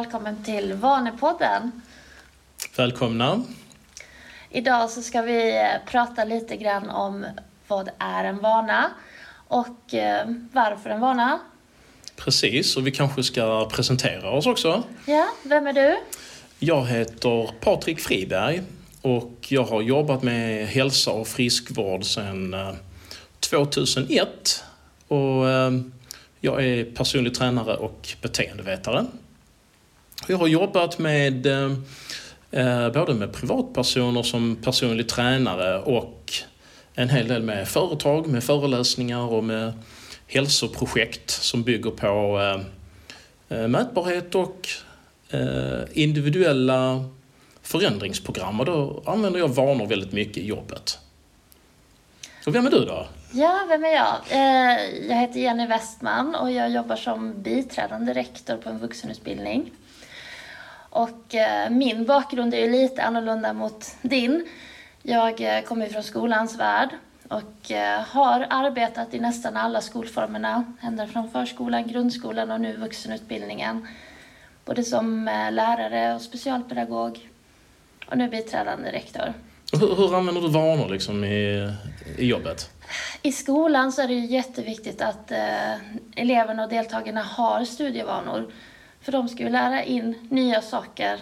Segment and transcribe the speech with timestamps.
[0.00, 1.82] Välkommen till Vanepodden.
[2.76, 3.44] Välkomna.
[4.50, 7.26] Idag så ska vi eh, prata lite grann om
[7.68, 8.90] vad är en vana
[9.48, 11.38] och eh, varför en vana.
[12.16, 14.82] Precis, och vi kanske ska presentera oss också.
[15.06, 15.98] Ja, vem är du?
[16.58, 18.62] Jag heter Patrik Friberg
[19.02, 22.74] och jag har jobbat med hälsa och friskvård sedan eh,
[23.40, 24.64] 2001.
[25.08, 25.70] Och eh,
[26.40, 29.06] jag är personlig tränare och beteendevetare.
[30.26, 31.72] Jag har jobbat med eh,
[32.50, 36.32] eh, både med privatpersoner som personlig tränare och
[36.94, 39.72] en hel del med företag, med föreläsningar och med
[40.26, 44.68] hälsoprojekt som bygger på eh, eh mätbarhet och
[45.30, 47.04] eh, individuella
[47.62, 48.60] förändringsprogram.
[48.60, 50.98] Och då använder jag vanor väldigt mycket i jobbet.
[52.46, 53.06] Och vem är du då?
[53.32, 54.16] Ja, vem är jag?
[54.30, 59.70] Eh, jag heter Jenny Westman och jag jobbar som biträdande rektor på en vuxenutbildning.
[60.90, 64.46] Och eh, min bakgrund är ju lite annorlunda mot din.
[65.02, 66.88] Jag eh, kommer från skolans värld
[67.28, 67.70] och
[68.06, 73.86] har arbetat i nästan alla skolformerna, ända från förskolan, grundskolan och nu vuxenutbildningen.
[74.64, 77.28] Både som lärare och specialpedagog
[78.06, 79.34] och nu biträdande rektor.
[79.72, 81.72] Hur, hur använder du vanor liksom i,
[82.18, 82.70] i jobbet?
[83.22, 85.74] I skolan så är det ju jätteviktigt att eh,
[86.16, 88.52] eleverna och deltagarna har studievanor.
[89.00, 91.20] För de ska ju lära in nya saker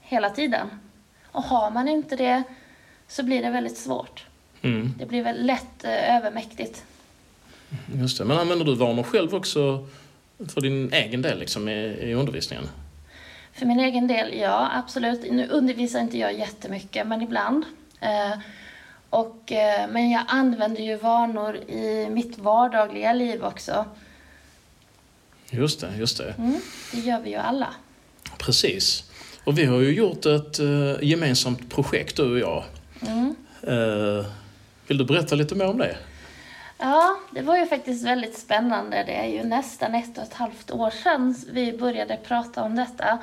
[0.00, 0.70] hela tiden.
[1.26, 2.42] Och har man inte det
[3.08, 4.26] så blir det väldigt svårt.
[4.62, 4.94] Mm.
[4.98, 6.84] Det blir väl lätt eh, övermäktigt.
[7.94, 8.24] Just det.
[8.24, 9.86] Men använder du vanor själv också
[10.54, 12.68] för din egen del liksom, i, i undervisningen?
[13.52, 15.32] För min egen del, ja absolut.
[15.32, 17.64] Nu undervisar inte jag jättemycket, men ibland.
[18.00, 18.38] Eh,
[19.14, 23.84] och, eh, men jag använder ju vanor i mitt vardagliga liv också.
[25.50, 26.34] Just det, just det.
[26.38, 26.60] Mm,
[26.92, 27.74] det gör vi ju alla.
[28.38, 29.10] Precis.
[29.44, 32.64] Och vi har ju gjort ett uh, gemensamt projekt, du och jag.
[33.06, 33.36] Mm.
[33.68, 34.26] Uh,
[34.86, 35.96] vill du berätta lite mer om det?
[36.78, 39.04] Ja, det var ju faktiskt väldigt spännande.
[39.06, 43.18] Det är ju nästan ett och ett halvt år sedan vi började prata om detta.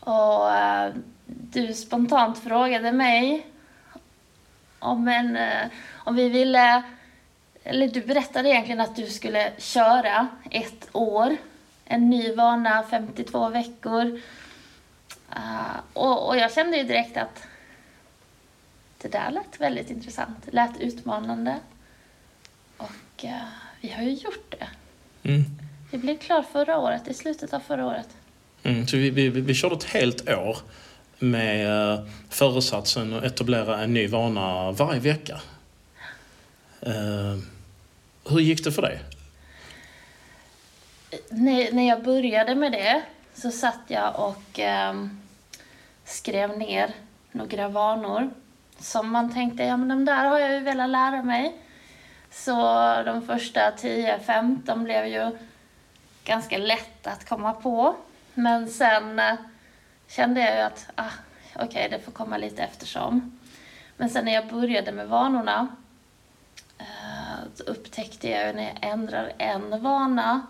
[0.00, 3.46] Och uh, du spontant frågade mig
[4.78, 6.82] om, en, eh, om vi ville...
[7.64, 11.36] Eller du berättade egentligen att du skulle köra ett år.
[11.84, 14.20] En ny vana, 52 veckor.
[15.36, 17.42] Uh, och, och jag kände ju direkt att
[18.98, 20.38] det där lät väldigt intressant.
[20.44, 21.56] Det lät utmanande.
[22.76, 23.30] Och uh,
[23.80, 24.68] vi har ju gjort det.
[25.28, 25.44] Mm.
[25.90, 28.08] Vi blev klar förra året, i slutet av förra året.
[28.62, 30.58] Mm, så vi, vi, vi körde ett helt år
[31.18, 35.40] med eh, föresatsen att etablera en ny vana varje vecka.
[36.80, 37.36] Eh,
[38.30, 39.00] hur gick det för dig?
[41.72, 43.02] När jag började med det
[43.34, 45.20] så satt jag och ehm,
[46.04, 46.90] skrev ner
[47.32, 48.30] några vanor
[48.78, 51.56] som man tänkte, ja men de där har jag ju velat lära mig.
[52.30, 52.52] Så
[53.06, 55.38] de första 10-15 blev ju
[56.24, 57.96] ganska lätt att komma på.
[58.34, 59.34] Men sen eh,
[60.08, 61.10] kände jag ju att, ah,
[61.54, 63.38] okej, okay, det får komma lite eftersom.
[63.96, 65.68] Men sen när jag började med vanorna
[66.78, 70.46] eh, så upptäckte jag när jag ändrar en vana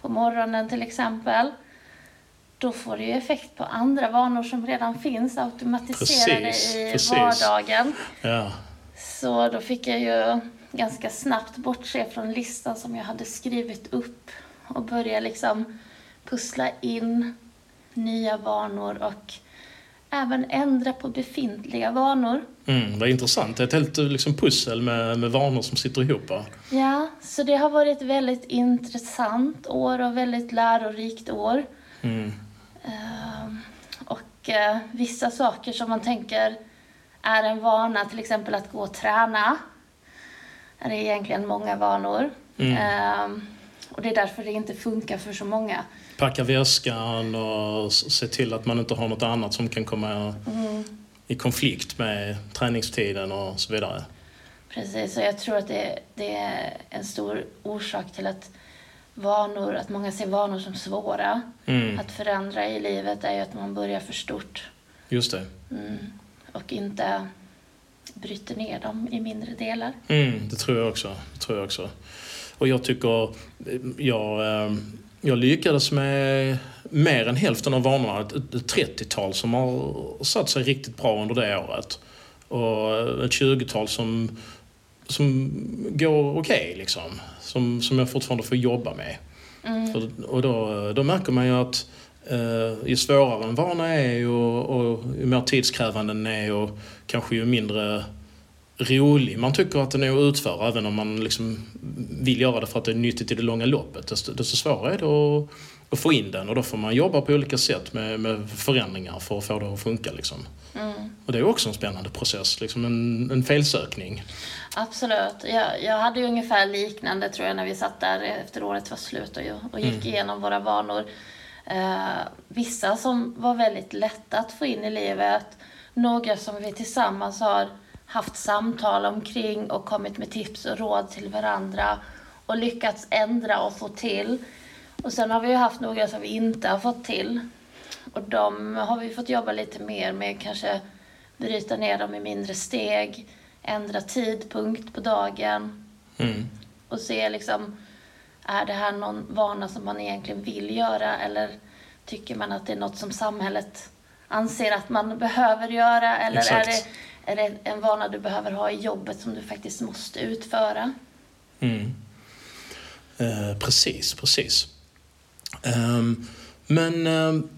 [0.00, 1.52] på morgonen till exempel,
[2.58, 7.10] då får det ju effekt på andra vanor som redan finns automatiserade precis, i precis.
[7.10, 7.92] vardagen.
[8.22, 8.52] Ja.
[8.96, 10.40] Så då fick jag ju
[10.72, 14.30] ganska snabbt bortse från listan som jag hade skrivit upp
[14.66, 15.78] och börja liksom
[16.24, 17.36] pussla in
[17.98, 19.32] nya vanor och
[20.10, 22.44] även ändra på befintliga vanor.
[22.66, 23.56] Mm, vad intressant.
[23.56, 26.30] Det är ett helt liksom, pussel med, med vanor som sitter ihop.
[26.70, 31.64] Ja, så det har varit ett väldigt intressant år och väldigt lärorikt år.
[32.02, 32.32] Mm.
[32.84, 33.54] Uh,
[34.04, 36.56] och uh, vissa saker som man tänker
[37.22, 39.56] är en vana, till exempel att gå och träna,
[40.78, 42.30] är egentligen många vanor.
[42.58, 42.72] Mm.
[42.72, 43.38] Uh,
[43.90, 45.84] och det är därför det inte funkar för så många
[46.18, 50.84] packa väskan och se till att man inte har något annat som kan komma mm.
[51.26, 54.04] i konflikt med träningstiden och så vidare.
[54.68, 58.50] Precis, och jag tror att det, det, är en stor orsak till att
[59.14, 61.98] vanor, att många ser vanor som svåra mm.
[61.98, 64.70] att förändra i livet är ju att man börjar för stort.
[65.08, 65.46] Just det.
[65.70, 65.98] Mm.
[66.52, 67.28] Och inte
[68.14, 69.92] bryter ner dem i mindre delar.
[70.08, 71.16] Mm, det tror jag också.
[71.34, 71.90] Det tror jag också.
[72.58, 73.28] Och jag tycker,
[73.96, 74.72] jag eh,
[75.20, 76.58] jag lyckades med
[76.90, 81.34] mer än hälften av vanorna, ett, ett 30-tal som har satt sig riktigt bra under
[81.34, 81.98] det året.
[82.48, 84.36] Och ett 20-tal som,
[85.06, 85.50] som
[85.90, 87.20] går okej, okay, liksom.
[87.40, 89.16] Som, som jag fortfarande får jobba med.
[89.64, 89.92] Mm.
[89.92, 91.86] För, och då, då märker man ju att
[92.30, 97.36] Eh, ju svårare en vana är och, och ju mer tidskrävande den är och kanske
[97.36, 98.04] ju mindre
[98.78, 101.66] rolig man tycker att den är att utföra även om man liksom
[102.10, 104.06] vill göra det för att det är nyttigt i det långa loppet.
[104.06, 105.48] Desto, desto svårare är det att,
[105.90, 109.18] att få in den och då får man jobba på olika sätt med, med förändringar
[109.18, 110.12] för att få det att funka.
[110.12, 110.46] Liksom.
[110.74, 110.92] Mm.
[111.26, 114.22] Och det är också en spännande process, liksom en, en felsökning.
[114.76, 115.44] Absolut.
[115.44, 118.96] Jag, jag hade ju ungefär liknande tror jag när vi satt där efter året var
[118.96, 120.06] slut och, och gick Mm.
[120.06, 121.04] igenom våra vanor.
[121.66, 121.98] Eh,
[122.48, 125.46] vissa som var väldigt lätta att få in i livet.
[125.94, 127.68] Några som vi tillsammans har
[128.08, 131.98] haft samtal omkring och kommit med tips och råd till varandra
[132.46, 134.38] och lyckats ändra och få till.
[135.02, 137.40] Och sen har vi ju haft några som vi inte har fått till.
[138.12, 140.80] Och de har vi fått jobba lite mer med, kanske
[141.36, 143.28] bryta ner dem i mindre steg,
[143.62, 145.84] ändra tidpunkt på dagen
[146.20, 146.48] Mm.
[146.88, 147.76] och se liksom,
[148.44, 151.50] är det här någon vana som man egentligen vill göra eller
[152.04, 153.90] tycker man att det är något som samhället
[154.28, 156.68] anser att man behöver göra eller Exakt.
[156.68, 156.84] är det
[157.64, 160.94] en vana du behöver ha i jobbet som du faktiskt måste utföra?
[161.60, 161.94] Mm.
[163.18, 164.66] Eh, precis, precis.
[165.62, 166.26] Ehm,
[166.66, 167.48] men ehm,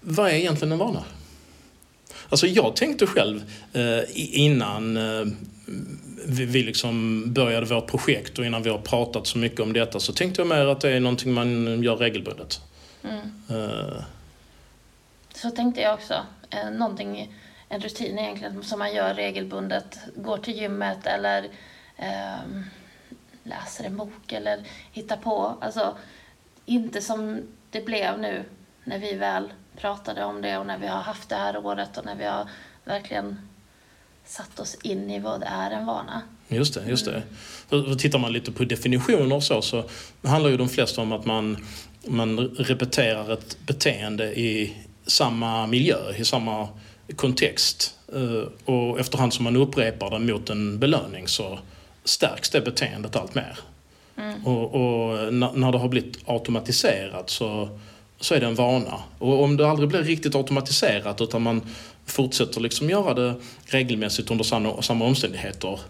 [0.00, 1.04] vad är egentligen en vana?
[2.28, 3.42] Alltså jag tänkte själv
[3.72, 5.26] eh, innan eh,
[6.26, 10.12] vi, liksom började vårt projekt och innan vi har pratat så mycket om detta så
[10.12, 12.60] tänkte jag mer att det är någonting man gör regelbundet.
[13.02, 13.20] Mm.
[13.50, 14.02] Eh,
[15.34, 16.14] Så tänkte jag också.
[16.50, 17.34] Eh, någonting,
[17.68, 19.98] en rutin egentligen som man gör regelbundet.
[20.16, 21.48] Går till gymmet eller
[21.96, 22.62] eh,
[23.42, 25.58] läser en bok eller hittar på.
[25.60, 25.96] Alltså,
[26.66, 28.44] inte som det blev nu
[28.84, 32.04] när vi väl pratade om det och när vi har haft det här året och
[32.04, 32.48] när vi har
[32.84, 33.48] verkligen
[34.24, 36.22] satt oss in i vad det är en vana.
[36.48, 37.22] Just det, just det.
[37.70, 37.98] Mm.
[37.98, 39.84] Tittar man lite på definitioner och så, så
[40.22, 41.66] handlar ju de flesta om att man,
[42.06, 44.76] man repeterar ett beteende i
[45.06, 46.68] samma miljö, i samma
[47.16, 47.94] kontext.
[48.12, 51.58] Eh, Och efterhand som man upprepar det mot en belöning så
[52.04, 53.58] stärks det beteendet allt mer.
[54.44, 57.68] Och, och när, det har blivit automatiserat så,
[58.20, 58.94] så är det en vana.
[59.18, 61.60] Och om det aldrig blir riktigt automatiserat utan man
[62.06, 65.80] fortsätter liksom göra det regelmässigt under samma, samma omständigheter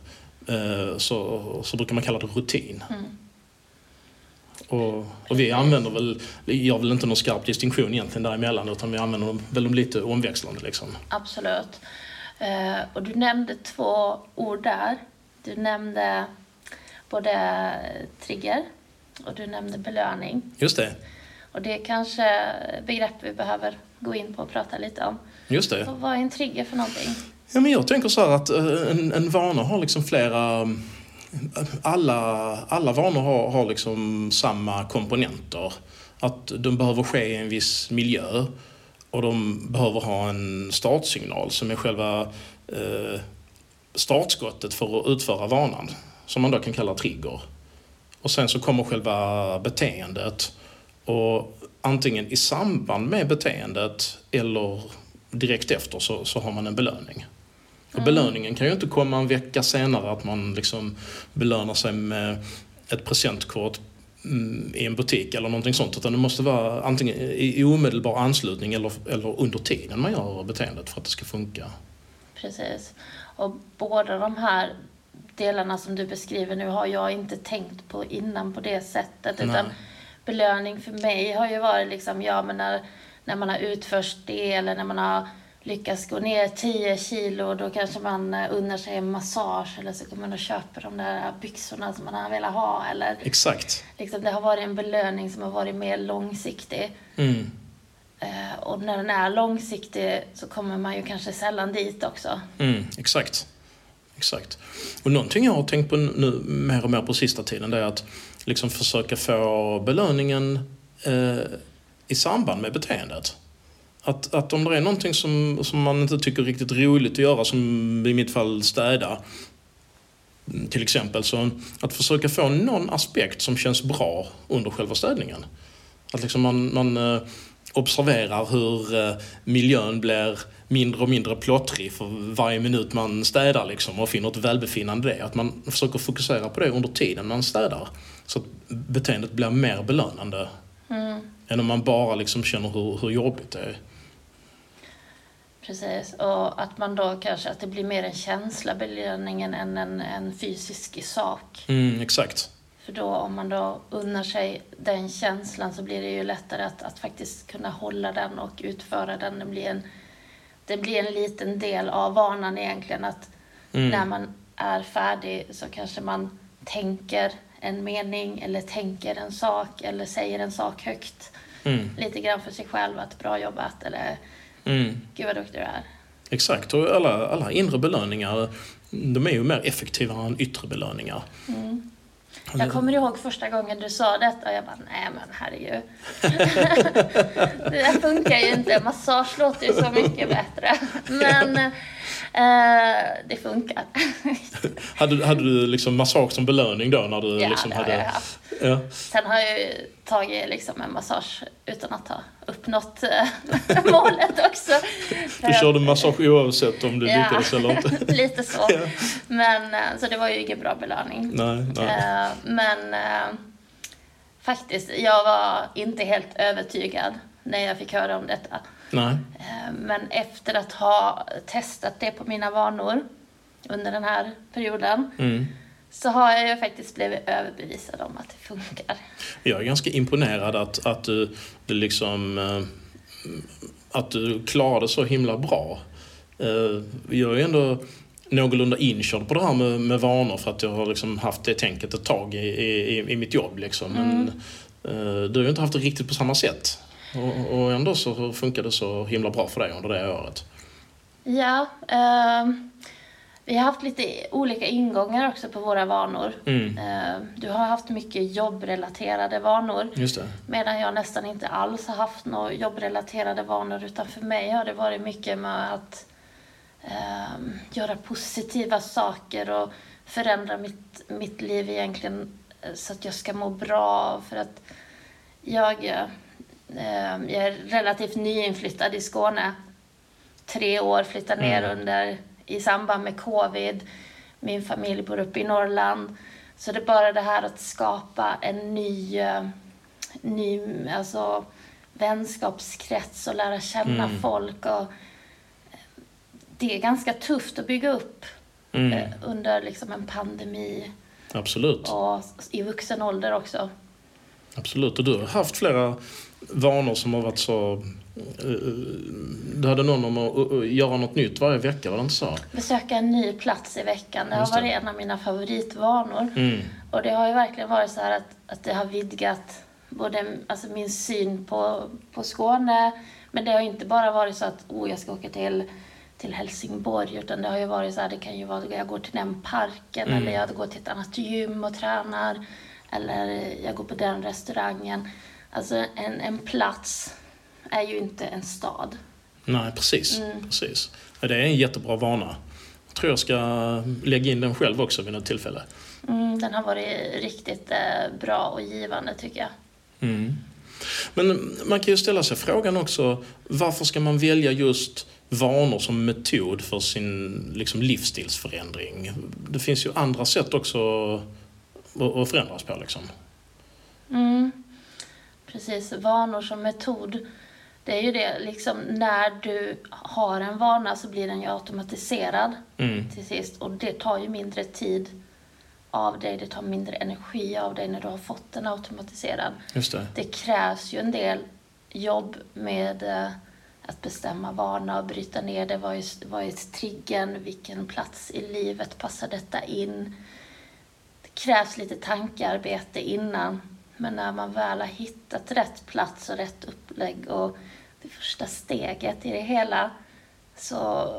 [0.49, 2.85] eh, så, så brukar man kalla det rutin.
[4.69, 4.99] Och,
[5.29, 9.39] och vi använder väl, gör väl inte någon skarp distinktion egentligen däremellan utan vi använder
[9.51, 10.89] väl dem lite omväxlande liksom.
[11.09, 11.81] Absolut.
[12.39, 14.97] Eh, och du nämnde två ord där.
[15.45, 16.25] Du nämnde
[17.11, 17.73] både
[18.27, 18.63] trigger
[19.25, 20.43] och du nämnde belöning.
[20.59, 20.95] Just det,
[21.53, 22.43] Och det är kanske
[22.87, 25.19] begrepp vi behöver gå in på och prata lite om.
[25.49, 25.85] just det.
[25.85, 27.15] Så vad är en trigger för någonting?
[27.53, 30.69] Ja, men jag tänker så här att eh, en, en vana har liksom flera...
[31.83, 32.15] Alla,
[32.69, 35.73] alla vanor har, har liksom samma komponenter.
[36.21, 38.45] Att de behöver ske i en viss miljö
[39.11, 42.21] och de behöver ha en startsignal som är själva
[42.69, 43.21] eh,
[43.95, 45.91] startskottet för att utföra vanan.
[46.27, 47.41] Som man då kan kalla trigger.
[48.23, 50.53] Och sen så kommer själva beteendet.
[51.05, 54.81] Och antingen i samband med beteendet eller
[55.31, 57.27] direkt efter så, så har man en belöning.
[57.97, 60.97] Och belöningen kan ju inte komma en vecka senare att man liksom
[61.33, 62.39] belönar sig med
[62.89, 63.81] ett presentkort
[64.25, 65.97] mm, i en butik eller någonting sånt.
[65.97, 70.45] Utan det måste vara antingen i i omedelbar anslutning eller, eller under tiden man gör
[70.45, 71.71] beteendet för att det ska funka.
[72.35, 72.95] Precis.
[73.37, 74.75] Och båda de här
[75.35, 79.39] delarna som du beskriver nu har jag inte tänkt på innan på det sättet.
[79.39, 79.49] Nej.
[79.49, 79.67] Utan
[80.25, 82.81] belöning för mig har ju varit liksom, ja men när,
[83.25, 85.29] när man har utfört det eller när man har
[85.67, 90.05] lyckats gå ner 10 kilo då kanske man eh, unnar sig en massage eller så
[90.05, 93.85] går man och köper de där byxorna som man har velat ha eller Exakt.
[93.99, 96.97] liksom, det har varit en belöning som har varit mer långsiktig.
[97.17, 97.51] Mm.
[98.19, 102.41] Eh, och när den är långsiktig så kommer man ju kanske sällan dit också.
[102.59, 103.47] Mm, exakt.
[104.17, 104.59] Exakt.
[105.03, 107.83] Och någonting jag har tänkt på nu mer och mer på sista tiden det är
[107.83, 108.05] att
[108.45, 111.39] liksom försöka få belöningen eh,
[112.09, 113.37] i samband med beteendet.
[114.07, 117.19] Att, att om det är någonting som, som man inte tycker är riktigt roligt att
[117.19, 119.19] göra, som i mitt fall städa,
[120.71, 125.45] till exempel, så att försöka få någon aspekt som känns bra under själva städningen.
[126.13, 127.23] Att liksom man, man eh,
[127.73, 134.01] observerar hur eh, miljön blir mindre och mindre plottrig för varje minut man städar liksom
[134.01, 135.25] och finner ett välbefinnande i det.
[135.25, 137.89] Att man försöker fokusera på det under tiden man städar.
[138.27, 140.49] Så att beteendet blir mer belönande
[140.91, 141.21] Mm.
[141.49, 143.77] än om man bara liksom känner hur, hur jobbigt det är.
[145.67, 150.01] Precis, och att man då kanske, att det blir mer en känsla belöningen än en,
[150.01, 151.65] en fysisk sak.
[151.69, 152.51] Mm, exakt.
[152.79, 156.83] För då om man då unnar sig den känslan så blir det ju lättare att,
[156.83, 159.39] att faktiskt kunna hålla den och utföra den.
[159.39, 159.83] Det blir en,
[160.67, 163.29] det blir en liten del av vanan egentligen att
[163.77, 163.91] Mm.
[163.91, 170.07] när man är färdig så kanske man tänker en mening eller tänker en sak eller
[170.07, 171.33] säger en sak högt.
[171.65, 171.91] Mm.
[171.99, 174.17] Lite grann för sig själv att bra jobbat eller
[174.67, 175.01] Mm.
[175.15, 175.83] gud vad duktig du är.
[176.31, 178.49] Exakt, och alla, alla inre belöningar
[178.91, 181.23] de är ju mer effektiva än yttre belöningar.
[181.49, 181.91] Mm.
[182.55, 185.83] Jag kommer ihåg första gången du sa detta och jag bara, nej men herregud.
[187.71, 188.81] det där funkar ju inte.
[188.85, 190.77] Massage låter ju så mycket bättre.
[191.07, 193.85] Men eh, det funkar.
[194.95, 196.99] Hade, hade du liksom massage som belöning då?
[196.99, 198.13] När du ja, liksom hade...
[198.61, 198.79] Ja.
[198.91, 199.67] Sen har jag ju
[200.05, 203.29] tagit liksom en massage utan att ha uppnått eh,
[203.93, 204.73] målet också.
[205.47, 207.19] Du körde massage oavsett om du Ja.
[207.19, 208.05] lyckades eller inte?
[208.13, 208.67] Lite så.
[208.69, 208.79] Ja.
[209.29, 211.31] Men, eh, så det var ju ingen bra belöning.
[211.35, 211.87] Nej, nej.
[211.87, 212.95] Eh, Men
[214.43, 218.57] faktiskt, jag var inte helt övertygad när jag fick höra om detta.
[218.91, 219.17] nej.
[219.79, 223.05] Men efter att ha testat det på mina vanor
[223.69, 225.47] under den här perioden Mm.
[226.03, 228.97] Så har jag ju faktiskt blivit överbevisad om att det funkar.
[229.43, 231.31] Jag är ganska imponerad att, att du,
[231.67, 232.39] du liksom...
[232.39, 232.63] eh,
[233.91, 235.79] Att du klarade så himla bra.
[236.39, 237.79] Eh, Jag är ju ändå
[238.31, 241.55] någorlunda inkörd på det här med, med vanor för att jag har liksom haft det
[241.55, 243.59] tänket ett tag i, i, i mitt jobb.
[243.59, 243.93] Liksom.
[243.93, 244.29] Men
[244.85, 246.79] eh, du har ju inte haft det riktigt på samma sätt.
[247.15, 250.45] Och, och ändå så funkar det så himla bra för dig under det året.
[251.25, 252.71] Ja, ehm,
[253.49, 256.33] vi har haft lite olika ingångar också på våra vanor.
[256.47, 259.89] Mm, Eh, Du har haft mycket jobbrelaterade vanor.
[260.47, 264.73] Medan jag nästan inte alls har haft några jobbrelaterade vanor utan för mig har det
[264.73, 266.07] varit mycket med att
[266.83, 269.73] ehm, göra positiva saker och
[270.05, 274.21] förändra mitt, mitt liv egentligen eh, så att jag ska må bra.
[274.29, 274.61] För att
[275.43, 275.85] jag,
[276.77, 279.53] ehm, jag är relativt nyinflyttad i Skåne.
[280.47, 281.79] Tre år, flyttade ner Mm.
[281.79, 283.87] under i samband med covid.
[284.41, 286.17] Min familj bor uppe i Norrland.
[286.57, 289.49] Så det är bara det här att skapa en ny, eh,
[290.21, 291.45] ny alltså,
[291.93, 294.21] vänskapskrets och lära känna Mm.
[294.21, 294.67] folk.
[294.67, 294.87] Och, eh,
[296.59, 298.25] det är ganska tufft att bygga upp
[298.73, 300.91] Mm, eh, under liksom en pandemi
[301.33, 301.89] absolut.
[301.89, 303.71] och i vuxen ålder också.
[304.55, 304.99] Absolut.
[304.99, 305.95] Och du har haft flera
[306.41, 307.83] vanor som har varit så...
[308.17, 308.45] eh,
[309.57, 312.39] Du hade någon om att eh, göra något nytt varje vecka, var det inte så?
[312.53, 316.29] Besöka en ny plats i veckan, det har varit en av mina favoritvanor.
[316.37, 316.61] Mm.
[316.91, 320.67] Och det har ju verkligen varit så här att, att det har vidgat både alltså
[320.69, 321.83] min syn på,
[322.13, 322.93] på Skåne,
[323.33, 325.65] men det har inte bara varit så att oh, jag ska åka till,
[326.19, 328.87] till Helsingborg, utan det har ju varit så här, det kan ju vara att jag
[328.87, 330.23] går till den parken, Mm.
[330.23, 332.47] eller jag går till ett annat gym och tränar,
[332.91, 335.09] eller jag går på den restaurangen.
[335.51, 337.15] Alltså en, en plats
[337.71, 338.97] är ju inte en stad.
[339.45, 340.19] Nej, precis.
[340.19, 340.43] Mm.
[340.45, 340.91] precis.
[341.21, 342.37] Det är en jättebra vana.
[342.87, 343.39] Jag tror jag ska
[344.05, 345.63] lägga in den själv också vid något tillfälle.
[346.09, 349.49] Mm, den har varit riktigt eh, bra och givande tycker jag.
[350.01, 350.35] Mm.
[351.15, 356.05] Men man kan ju ställa sig frågan också, varför ska man välja just vanor som
[356.05, 359.13] metod för sin liksom, livsstilsförändring?
[359.51, 360.79] Det finns ju andra sätt också
[361.95, 362.77] att- att förändras på.
[362.81, 363.03] Liksom.
[364.11, 364.53] Mm.
[365.47, 367.27] Precis, vanor som metod.
[367.87, 372.53] Det är ju det, liksom när du har en vana så blir den ju automatiserad
[372.77, 373.11] Mm.
[373.11, 373.63] till sist.
[373.63, 375.23] Och det tar ju mindre tid
[375.91, 379.53] av dig, det tar mindre energi av dig när du har fått den automatiserad.
[379.75, 380.07] Just det.
[380.15, 381.39] Det krävs ju en del
[381.91, 383.29] jobb med eh,
[383.87, 385.77] att bestämma vana och bryta ner det.
[385.77, 387.45] Vad är, vad är triggern?
[387.45, 390.17] Vilken plats i livet passar detta in?
[391.23, 393.76] Det krävs lite tankearbete innan.
[393.97, 397.57] Men när man väl har hittat rätt plats och rätt upplägg och
[398.03, 399.91] det första steget i det hela
[400.57, 401.11] så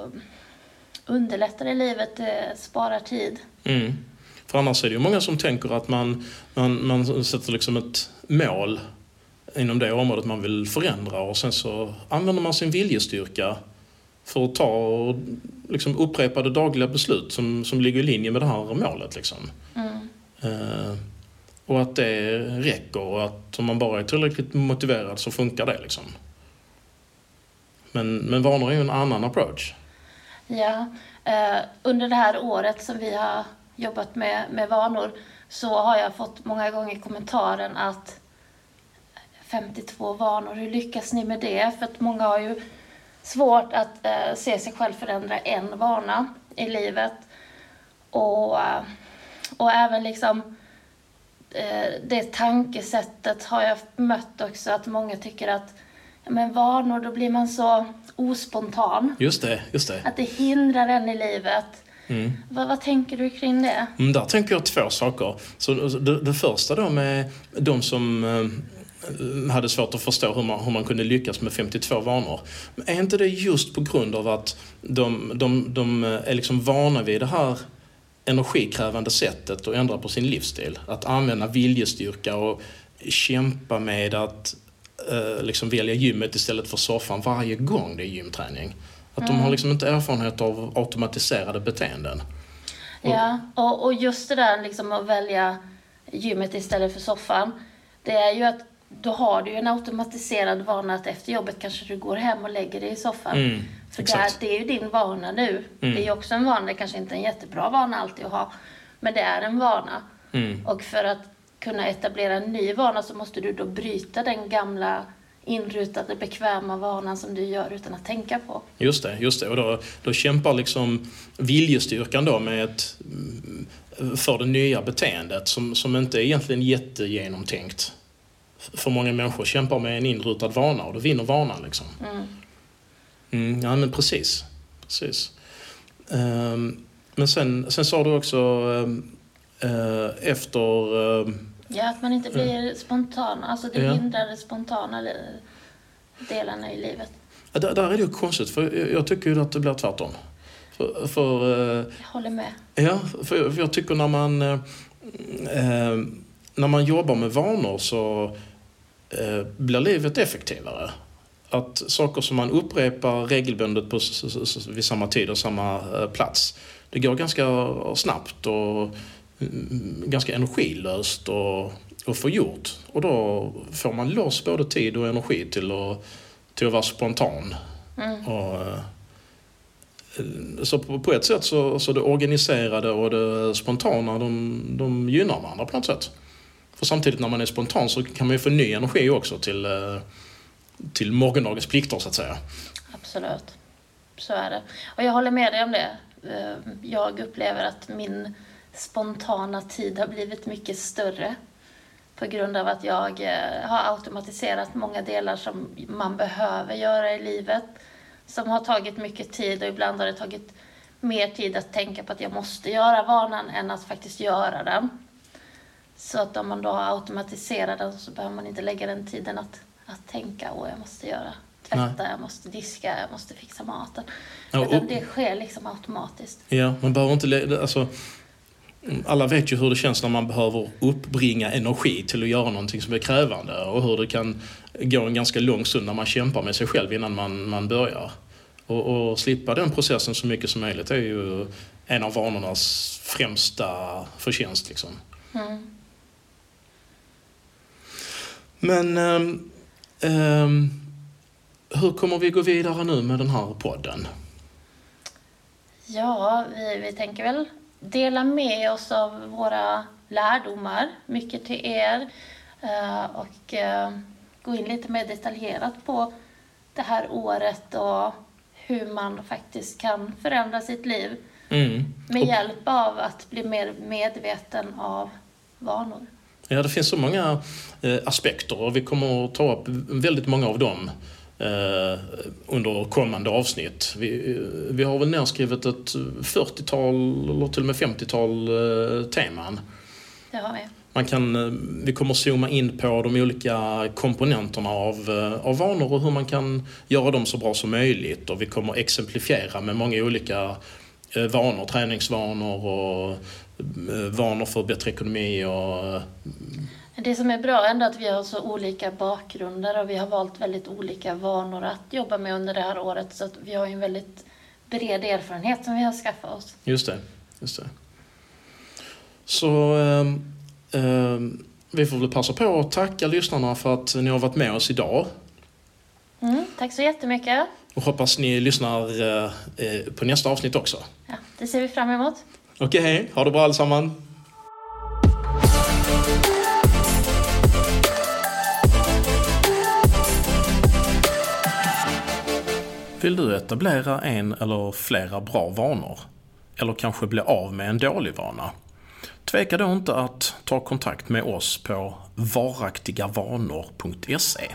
[1.06, 3.40] underlättar det livet, det sparar tid.
[3.64, 3.94] Mm.
[4.46, 8.10] För annars är det ju många som tänker att man, man, man sätter liksom ett
[8.28, 8.80] mål
[9.56, 13.56] inom det området man vill förändra och sen så använder man sin viljestyrka
[14.24, 15.16] för att ta
[15.70, 19.16] liksom upprepade dagliga beslut som, som ligger i linje med det här målet.
[19.16, 19.38] Liksom.
[19.76, 20.10] Mm.
[20.42, 20.98] Eh,
[21.68, 25.82] och att det räcker och att om man bara är tillräckligt motiverad så funkar det.
[25.82, 26.04] Liksom.
[27.92, 29.74] Men, men vanor är ju en annan approach.
[30.48, 30.88] Ja,
[31.24, 33.44] eh, under det här året som vi har
[33.76, 35.12] jobbat med, med vanor
[35.50, 38.20] så har jag fått många gånger kommentaren att
[39.48, 41.72] 52 vanor, hur lyckas ni med det?
[41.80, 42.62] För att många har ju
[43.24, 47.14] svårt att eh, se sig själv förändra en vana i livet.
[48.10, 48.82] Och, eh,
[49.58, 50.57] och även liksom eh,
[52.08, 55.74] det tankesättet har jag mött också, att många tycker att
[56.30, 57.86] men vanor, då blir man så
[58.16, 59.16] ospontan.
[59.20, 60.02] Just det, just det.
[60.04, 61.66] Att det hindrar en i livet.
[62.50, 63.88] Vad, vad tänker du kring det?
[64.00, 65.36] Mm, där tänker jag två saker.
[65.58, 70.64] Så det, det första då med de som eh, hade svårt att förstå hur man,
[70.64, 72.40] hur man kunde lyckas med 52 vanor.
[72.76, 77.04] Men är inte det just på grund av att de, de, de är liksom vana
[77.04, 77.58] vid det här
[78.28, 80.80] energikrävande sättet att ändra på sin livsstil?
[80.88, 82.62] Att använda viljestyrka och
[83.10, 84.56] kämpa med att
[85.12, 88.76] eh, liksom välja gymmet istället för soffan varje gång det är gymträning.
[89.16, 92.22] Att de har liksom inte erfarenhet av automatiserade beteenden.
[93.02, 95.58] Ja, och, och just det där liksom att välja
[96.12, 97.52] gymmet istället för soffan.
[98.04, 101.86] Det är ju att då har du ju en automatiserad vana att efter jobbet kanske
[101.86, 103.38] du går hem och lägger dig i soffan.
[103.38, 105.64] Mm, för där, det är ju din vana nu.
[105.80, 108.32] Det är ju också en vana, det kanske inte är en jättebra vana alltid att
[108.32, 108.52] ha.
[109.00, 110.02] Men det är en vana.
[110.32, 110.68] Mm.
[110.68, 111.18] Och för att
[111.60, 115.06] kunna etablera en ny vana så måste du då bryta den gamla
[115.46, 118.62] inrutade bekväma vanan som du gör utan att tänka på.
[118.78, 119.50] Just det, just det.
[119.50, 123.68] Och då, då kämpar liksom viljestyrkan då med ett, mm,
[124.18, 127.94] för det nya beteendet som, som inte är egentligen jättegenomtänkt.
[128.74, 131.86] För många människor kämpar med en inrutad vana och då vinner vanan liksom.
[133.32, 134.44] Mm, ja men precis.
[134.82, 135.32] precis.
[136.12, 136.84] Ehm,
[137.16, 139.12] men sen, sen sa du också ehm,
[139.60, 140.96] eh, efter...
[141.22, 143.44] ehm, Ja, att man inte blir spontan.
[143.44, 143.94] Alltså det Ja.
[143.94, 145.08] hindrar de spontana
[146.30, 147.10] delarna i livet.
[147.54, 149.74] ja, där, där är det ju konstigt för jag, jag tycker ju att det blir
[149.74, 150.12] tvärtom.
[150.78, 152.52] För, för eh, Jag håller med.
[152.76, 154.58] Ja, för, för jag tycker när man, eh,
[156.56, 158.36] när man jobbar med vanor så
[159.58, 160.92] blir livet effektivare.
[161.50, 164.00] Att saker som man upprepar regelbundet på,
[164.70, 166.58] vid samma tid och samma eh, plats,
[166.90, 168.90] det går ganska snabbt och
[169.40, 171.72] mm, ganska energilöst och,
[172.06, 172.76] och få gjort.
[172.88, 176.06] Och då får man loss både tid och energi till att,
[176.54, 177.56] till att vara spontan.
[178.26, 178.80] Och, eh,
[180.64, 185.42] så på, på ett sätt så, så det organiserade och det spontana, de, de gynnar
[185.42, 186.12] varandra på något sätt.
[186.78, 189.66] För samtidigt när man är spontan så kan man ju få ny energi också till,
[189.66, 190.02] eh,
[190.94, 192.38] till morgondagens plikter så att säga.
[192.94, 193.56] Absolut.
[194.18, 194.62] Så är det.
[194.96, 195.98] Och jag håller med dig om det.
[196.24, 198.34] Eh, jag upplever att min
[198.74, 201.36] spontana tid har blivit mycket större
[202.16, 207.24] på grund av att jag eh, har automatiserat många delar som man behöver göra i
[207.24, 207.64] livet
[208.26, 210.54] som har tagit mycket tid och ibland har det tagit
[211.00, 215.07] mer tid att tänka på att jag måste göra vanan än att faktiskt göra den.
[215.98, 219.38] Så att om man då har automatiserat den så behöver man inte lägga den tiden
[219.38, 221.34] att, att tänka, åh jag måste göra
[221.70, 224.04] tvätta, jag måste diska, jag måste fixa maten.
[224.52, 226.40] Ja, och- det sker liksom automatiskt.
[226.50, 227.58] Ja, man behöver inte...
[227.62, 227.88] Alltså,
[229.06, 232.82] alla vet ju hur det känns när man behöver uppbringa energi till att göra någonting
[232.82, 234.42] som är krävande och hur det kan
[234.82, 238.12] gå en ganska lång stund när man kämpar med sig själv innan man, man börjar.
[238.68, 241.48] Och, och slippa den processen så mycket som möjligt är ju
[241.86, 244.70] en av vanornas främsta förtjänst.
[244.70, 244.90] Liksom.
[245.34, 245.77] Mm.
[248.60, 249.52] Men ehm,
[250.02, 250.70] ehm,
[251.70, 254.08] hur kommer vi gå vidare nu med den här podden?
[255.86, 257.46] Ja, vi, vi tänker väl
[257.80, 262.10] dela med oss av våra lärdomar, mycket till er
[262.62, 263.92] eh, och eh,
[264.42, 266.14] gå in lite mer detaljerat på
[266.74, 268.14] det här året och
[268.54, 271.18] hur man faktiskt kan förändra sitt liv
[271.50, 271.94] Mm.
[272.10, 275.10] med hjälp av att bli mer medveten av
[275.60, 276.06] vanor.
[276.48, 277.42] Ja, det finns så många
[277.82, 280.92] eh, aspekter och vi kommer att ta upp väldigt många av dem
[281.40, 282.00] eh,
[282.48, 283.96] under kommande avsnitt.
[283.98, 289.60] Vi, eh, vi har väl nedskrivet ett 40-tal eller till och med 50-tal eh, teman.
[290.32, 290.60] Det har vi.
[290.94, 295.58] Man kan, eh, vi kommer att zooma in på de olika komponenterna av, eh, av
[295.58, 298.30] vanor och hur man kan göra dem så bra som möjligt.
[298.30, 300.56] Och vi kommer att exemplifiera med många olika
[301.32, 303.18] vanor, träningsvanor och
[304.12, 306.02] vanor för bättre ekonomi och eh,
[306.96, 310.08] Det som är bra ändå är att vi har så olika bakgrunder och vi har
[310.08, 313.16] valt väldigt olika vanor att jobba med under det här året.
[313.16, 314.26] Så att vi har ju en väldigt
[314.70, 316.56] bred erfarenhet som vi har skaffat oss.
[316.64, 316.98] Just det.
[317.40, 317.70] Just det.
[319.26, 320.34] Så ehm,
[320.72, 324.54] ehm, vi får väl passa på att tacka lyssnarna för att ni har varit med
[324.54, 325.06] oss idag.
[326.20, 327.48] Mm, tack så jättemycket.
[327.74, 330.78] Och hoppas ni lyssnar eh, eh, på nästa avsnitt också.
[331.08, 332.16] Ja, det ser vi fram emot.
[332.60, 333.94] Okej, ha det bra allesammans.
[343.02, 346.00] Vill du etablera en eller flera bra vanor?
[346.56, 348.52] Eller kanske bli av med en dålig vana?
[349.26, 354.52] Tveka då inte att ta kontakt med oss på varaktigavanor.se.